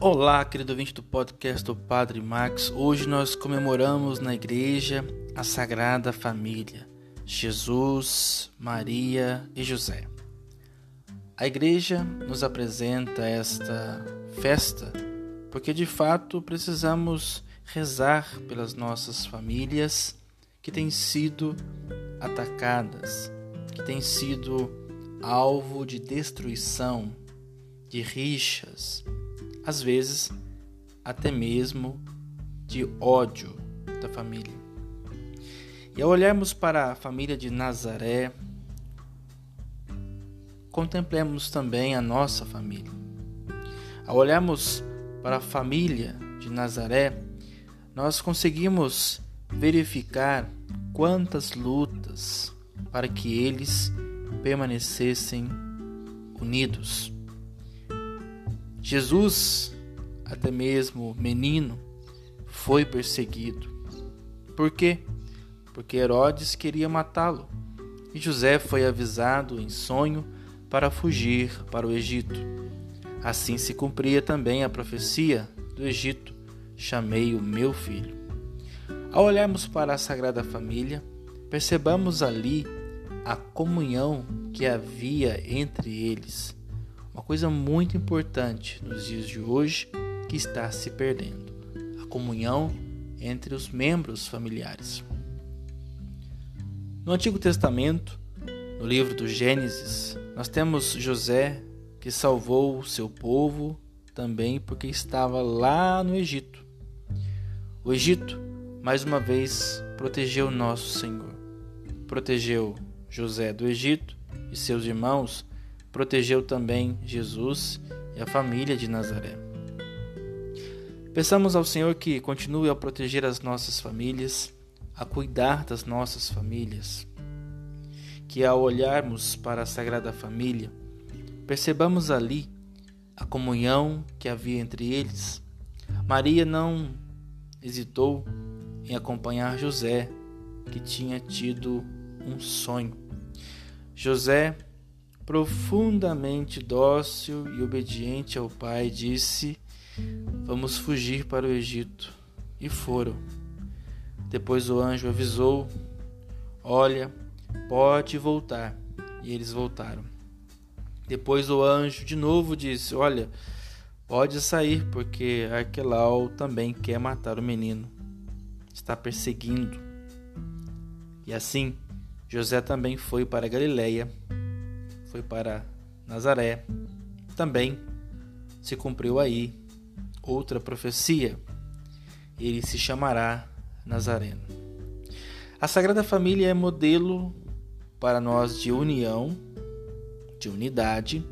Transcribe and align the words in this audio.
Olá, 0.00 0.44
querido 0.44 0.72
ouvinte 0.72 0.94
do 0.94 1.02
podcast 1.02 1.64
do 1.64 1.74
Padre 1.74 2.20
Max. 2.22 2.70
Hoje 2.70 3.08
nós 3.08 3.34
comemoramos 3.34 4.20
na 4.20 4.32
igreja 4.32 5.04
a 5.34 5.42
Sagrada 5.42 6.12
Família, 6.12 6.88
Jesus, 7.24 8.52
Maria 8.56 9.50
e 9.56 9.64
José. 9.64 10.06
A 11.36 11.48
igreja 11.48 12.04
nos 12.04 12.44
apresenta 12.44 13.26
esta 13.26 14.04
festa 14.40 14.92
porque 15.50 15.74
de 15.74 15.84
fato 15.84 16.40
precisamos 16.40 17.42
rezar 17.64 18.38
pelas 18.48 18.74
nossas 18.74 19.26
famílias 19.26 20.16
que 20.62 20.70
têm 20.70 20.90
sido 20.90 21.56
atacadas, 22.20 23.32
que 23.74 23.82
têm 23.82 24.00
sido 24.00 24.70
alvo 25.20 25.84
de 25.84 25.98
destruição, 25.98 27.12
de 27.88 28.00
rixas, 28.00 29.04
às 29.68 29.82
vezes 29.82 30.30
até 31.04 31.30
mesmo 31.30 32.00
de 32.66 32.88
ódio 32.98 33.54
da 34.00 34.08
família. 34.08 34.54
E 35.94 36.00
ao 36.00 36.08
olharmos 36.08 36.54
para 36.54 36.92
a 36.92 36.94
família 36.94 37.36
de 37.36 37.50
Nazaré, 37.50 38.32
contemplemos 40.72 41.50
também 41.50 41.94
a 41.94 42.00
nossa 42.00 42.46
família. 42.46 42.90
Ao 44.06 44.16
olharmos 44.16 44.82
para 45.22 45.36
a 45.36 45.40
família 45.40 46.16
de 46.40 46.48
Nazaré, 46.48 47.20
nós 47.94 48.22
conseguimos 48.22 49.20
verificar 49.52 50.48
quantas 50.94 51.52
lutas 51.52 52.54
para 52.90 53.06
que 53.06 53.44
eles 53.44 53.92
permanecessem 54.42 55.46
unidos. 56.40 57.17
Jesus, 58.80 59.74
até 60.24 60.50
mesmo 60.50 61.14
menino, 61.18 61.78
foi 62.46 62.84
perseguido. 62.84 63.68
Por 64.56 64.70
quê? 64.70 64.98
Porque 65.72 65.96
Herodes 65.96 66.54
queria 66.54 66.88
matá-lo 66.88 67.48
e 68.14 68.18
José 68.18 68.58
foi 68.58 68.84
avisado 68.84 69.60
em 69.60 69.68
sonho 69.68 70.24
para 70.68 70.90
fugir 70.90 71.64
para 71.70 71.86
o 71.86 71.92
Egito. 71.92 72.40
Assim 73.22 73.58
se 73.58 73.74
cumpria 73.74 74.22
também 74.22 74.64
a 74.64 74.68
profecia 74.68 75.48
do 75.74 75.86
Egito: 75.86 76.34
chamei 76.76 77.34
o 77.34 77.42
meu 77.42 77.72
filho. 77.72 78.16
Ao 79.12 79.24
olharmos 79.24 79.66
para 79.66 79.94
a 79.94 79.98
Sagrada 79.98 80.44
Família, 80.44 81.02
percebamos 81.50 82.22
ali 82.22 82.66
a 83.24 83.36
comunhão 83.36 84.24
que 84.52 84.66
havia 84.66 85.42
entre 85.46 86.08
eles 86.08 86.57
uma 87.18 87.24
coisa 87.24 87.50
muito 87.50 87.96
importante 87.96 88.80
nos 88.84 89.06
dias 89.08 89.26
de 89.26 89.40
hoje 89.40 89.88
que 90.28 90.36
está 90.36 90.70
se 90.70 90.88
perdendo: 90.88 91.52
a 92.00 92.06
comunhão 92.06 92.70
entre 93.20 93.56
os 93.56 93.68
membros 93.68 94.28
familiares. 94.28 95.02
No 97.04 97.12
Antigo 97.12 97.36
Testamento, 97.36 98.20
no 98.78 98.86
livro 98.86 99.16
do 99.16 99.26
Gênesis, 99.26 100.16
nós 100.36 100.46
temos 100.46 100.92
José 100.92 101.60
que 101.98 102.08
salvou 102.08 102.78
o 102.78 102.86
seu 102.86 103.10
povo 103.10 103.80
também 104.14 104.60
porque 104.60 104.86
estava 104.86 105.42
lá 105.42 106.04
no 106.04 106.14
Egito. 106.14 106.64
O 107.82 107.92
Egito, 107.92 108.38
mais 108.80 109.02
uma 109.02 109.18
vez, 109.18 109.82
protegeu 109.96 110.52
nosso 110.52 110.96
Senhor. 110.96 111.34
Protegeu 112.06 112.76
José 113.10 113.52
do 113.52 113.66
Egito 113.66 114.16
e 114.52 114.56
seus 114.56 114.84
irmãos 114.84 115.47
protegeu 115.92 116.42
também 116.42 116.98
Jesus 117.02 117.80
e 118.16 118.20
a 118.20 118.26
família 118.26 118.76
de 118.76 118.88
Nazaré. 118.88 119.38
Peçamos 121.14 121.56
ao 121.56 121.64
Senhor 121.64 121.94
que 121.94 122.20
continue 122.20 122.68
a 122.68 122.74
proteger 122.74 123.24
as 123.24 123.40
nossas 123.40 123.80
famílias, 123.80 124.54
a 124.94 125.04
cuidar 125.04 125.64
das 125.64 125.84
nossas 125.84 126.30
famílias, 126.30 127.06
que 128.28 128.44
ao 128.44 128.60
olharmos 128.60 129.34
para 129.34 129.62
a 129.62 129.66
Sagrada 129.66 130.12
Família, 130.12 130.70
percebamos 131.46 132.10
ali 132.10 132.48
a 133.16 133.24
comunhão 133.24 134.04
que 134.18 134.28
havia 134.28 134.60
entre 134.60 134.92
eles. 134.92 135.42
Maria 136.06 136.44
não 136.44 136.94
hesitou 137.60 138.24
em 138.84 138.94
acompanhar 138.94 139.58
José, 139.58 140.08
que 140.70 140.78
tinha 140.78 141.18
tido 141.18 141.84
um 142.24 142.38
sonho. 142.38 142.96
José 143.94 144.56
profundamente 145.28 146.58
dócil 146.58 147.54
e 147.54 147.62
obediente 147.62 148.38
ao 148.38 148.48
pai, 148.48 148.88
disse: 148.88 149.58
Vamos 150.46 150.78
fugir 150.78 151.26
para 151.26 151.46
o 151.46 151.50
Egito. 151.50 152.10
E 152.58 152.70
foram. 152.70 153.14
Depois 154.30 154.70
o 154.70 154.80
anjo 154.80 155.06
avisou: 155.06 155.68
Olha, 156.64 157.12
pode 157.68 158.16
voltar. 158.16 158.74
E 159.22 159.34
eles 159.34 159.52
voltaram. 159.52 160.02
Depois 161.06 161.50
o 161.50 161.62
anjo 161.62 162.06
de 162.06 162.16
novo 162.16 162.56
disse: 162.56 162.94
Olha, 162.94 163.28
pode 164.06 164.40
sair, 164.40 164.86
porque 164.90 165.46
Arquelau 165.52 166.30
também 166.30 166.72
quer 166.72 166.98
matar 166.98 167.38
o 167.38 167.42
menino. 167.42 167.86
Está 168.72 168.96
perseguindo. 168.96 169.78
E 171.26 171.34
assim, 171.34 171.76
José 172.30 172.62
também 172.62 172.96
foi 172.96 173.26
para 173.26 173.46
Galiléia 173.46 174.08
foi 175.10 175.22
para 175.22 175.64
Nazaré. 176.06 176.64
Também 177.36 177.78
se 178.60 178.76
cumpriu 178.76 179.18
aí 179.18 179.54
outra 180.22 180.60
profecia. 180.60 181.38
Ele 182.38 182.62
se 182.62 182.78
chamará 182.78 183.48
Nazareno. 183.84 184.40
A 185.60 185.66
Sagrada 185.66 186.04
Família 186.04 186.48
é 186.48 186.54
modelo 186.54 187.34
para 187.98 188.20
nós 188.20 188.60
de 188.60 188.70
união, 188.70 189.36
de 190.38 190.48
unidade. 190.48 191.26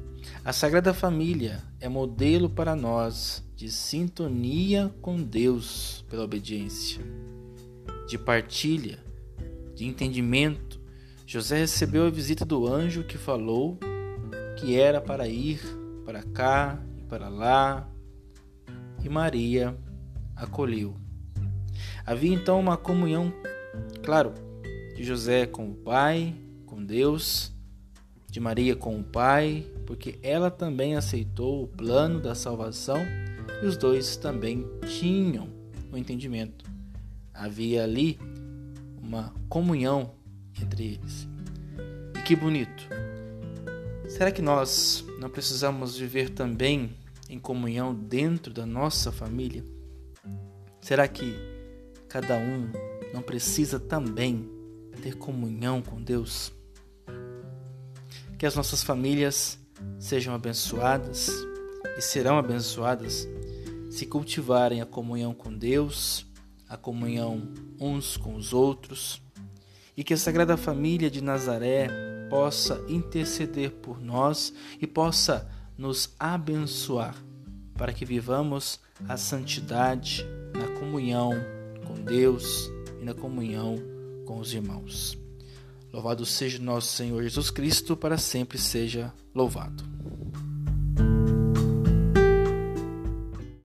A 0.44 0.53
Sagrada 0.53 0.93
Família 0.93 1.62
é 1.81 1.88
modelo 1.88 2.50
para 2.50 2.75
nós 2.75 3.44
de 3.54 3.70
sintonia 3.70 4.93
com 5.00 5.22
Deus 5.22 6.04
pela 6.10 6.25
obediência, 6.25 7.00
de 8.08 8.19
partilha, 8.19 8.98
de 9.75 9.87
entendimento 9.87 10.75
José 11.26 11.59
recebeu 11.59 12.06
a 12.06 12.10
visita 12.10 12.44
do 12.44 12.69
anjo 12.69 13.03
que 13.03 13.19
falou 13.19 13.76
que 14.56 14.78
era 14.78 15.00
para 15.00 15.26
ir 15.26 15.60
para 16.04 16.22
cá 16.22 16.81
e 16.97 17.03
para 17.03 17.28
lá, 17.28 17.91
e 19.03 19.09
Maria 19.09 19.76
acolheu. 20.37 20.97
Havia 22.06 22.32
então 22.32 22.60
uma 22.60 22.76
comunhão, 22.76 23.32
claro, 24.04 24.32
de 24.94 25.03
José 25.03 25.47
com 25.47 25.69
o 25.69 25.75
Pai, 25.75 26.32
com 26.64 26.82
Deus, 26.82 27.53
de 28.31 28.38
Maria 28.38 28.76
com 28.76 29.00
o 29.00 29.03
Pai, 29.03 29.66
porque 29.84 30.20
ela 30.22 30.48
também 30.48 30.94
aceitou 30.94 31.64
o 31.64 31.66
plano 31.66 32.20
da 32.20 32.37
salvação 32.37 32.98
e 33.62 33.66
os 33.66 33.76
dois 33.76 34.16
também 34.16 34.64
tinham 34.87 35.48
o 35.93 35.97
entendimento. 35.97 36.64
Havia 37.34 37.82
ali 37.82 38.16
uma 39.03 39.34
comunhão 39.48 40.16
entre 40.61 40.94
eles. 40.94 41.28
E 42.19 42.22
que 42.22 42.34
bonito! 42.34 42.89
Será 44.09 44.31
que 44.31 44.41
nós 44.41 45.05
não 45.19 45.28
precisamos 45.28 45.99
viver 45.99 46.31
também 46.31 46.97
em 47.28 47.39
comunhão 47.39 47.94
dentro 47.94 48.53
da 48.53 48.65
nossa 48.65 49.11
família? 49.11 49.65
Será 50.81 51.09
que 51.09 51.34
cada 52.09 52.37
um 52.37 52.71
não 53.12 53.21
precisa 53.21 53.81
também 53.81 54.49
ter 55.03 55.17
comunhão 55.17 55.83
com 55.83 56.00
Deus? 56.00 56.53
Que 58.38 58.47
as 58.47 58.55
nossas 58.55 58.82
famílias 58.82 59.58
sejam 59.99 60.35
abençoadas 60.35 61.31
e 61.99 62.00
serão 62.00 62.38
abençoadas 62.38 63.29
se 63.91 64.06
cultivarem 64.06 64.81
a 64.81 64.87
comunhão 64.87 65.35
com 65.35 65.53
Deus, 65.53 66.26
a 66.69 66.76
comunhão 66.76 67.49
uns 67.81 68.17
com 68.17 68.37
os 68.37 68.53
outros 68.53 69.25
e 69.96 70.04
que 70.04 70.14
a 70.14 70.16
Sagrada 70.16 70.56
Família 70.56 71.10
de 71.10 71.22
Nazaré 71.22 71.88
possa 72.28 72.84
interceder 72.88 73.70
por 73.70 74.00
nós 74.00 74.52
e 74.81 74.87
possa 74.87 75.48
nos 75.76 76.14
abençoar 76.19 77.14
para 77.75 77.93
que 77.93 78.04
vivamos 78.04 78.81
a 79.08 79.16
santidade 79.16 80.26
na 80.54 80.69
comunhão 80.78 81.32
com 81.87 81.94
Deus 81.94 82.70
e 83.00 83.04
na 83.04 83.14
comunhão 83.14 83.76
com 84.25 84.38
os 84.38 84.52
irmãos. 84.52 85.19
Louvado 85.93 86.26
seja 86.26 86.58
nosso 86.58 86.88
Senhor 86.88 87.22
Jesus 87.22 87.50
Cristo, 87.50 87.96
para 87.96 88.19
sempre 88.19 88.58
seja 88.58 89.12
louvado. 89.34 89.95